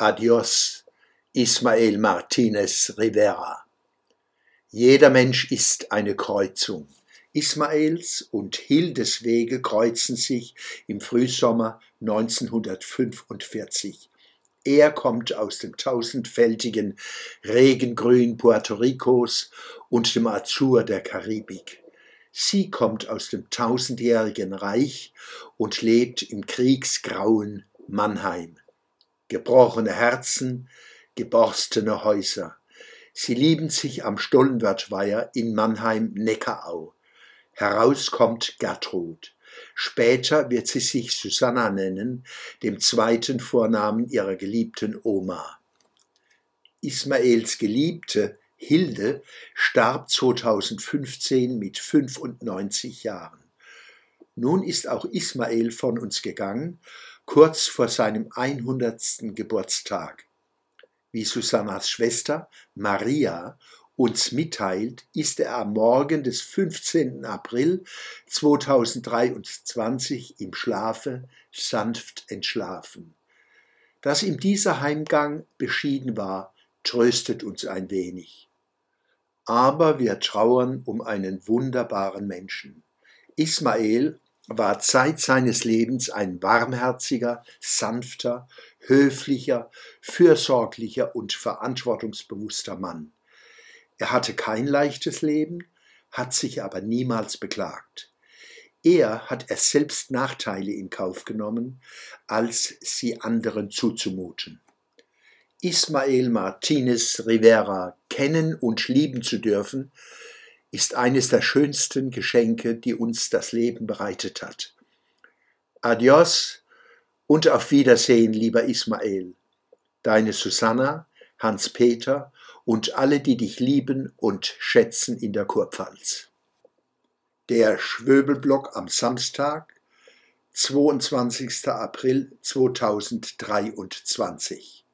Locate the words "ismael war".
83.36-84.78